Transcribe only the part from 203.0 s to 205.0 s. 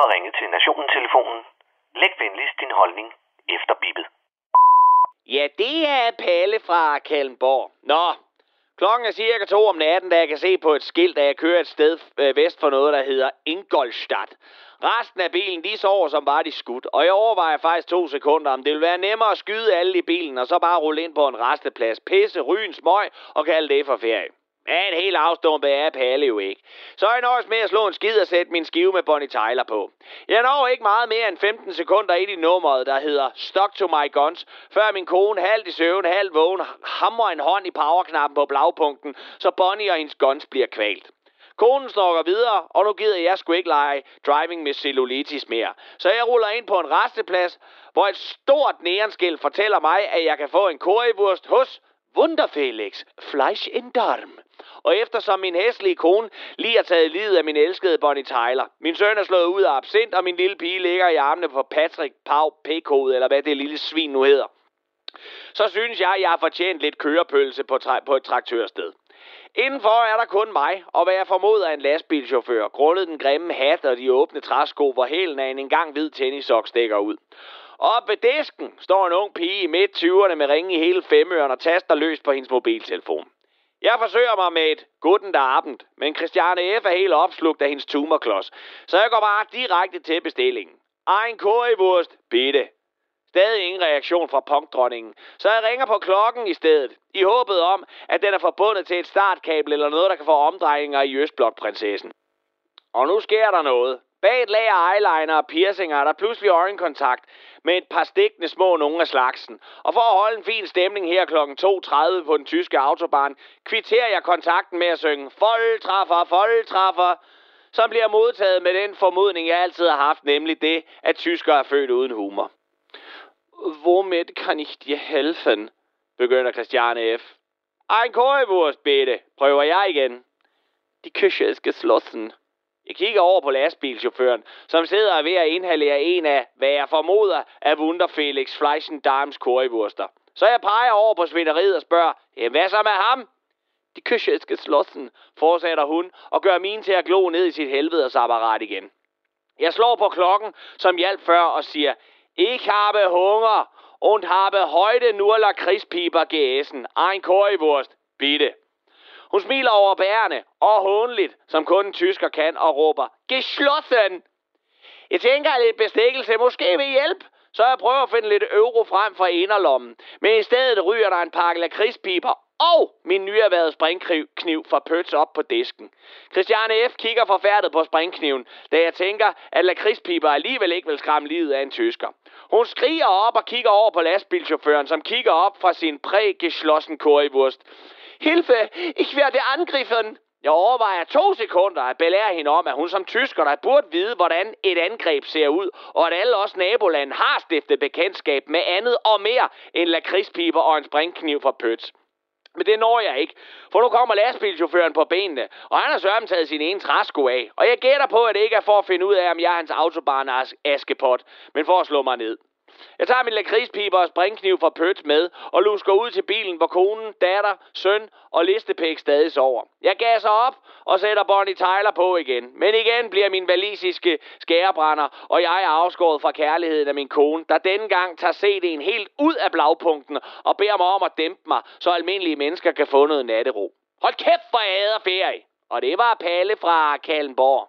jeg ikke, for nu kommer lastbilchaufføren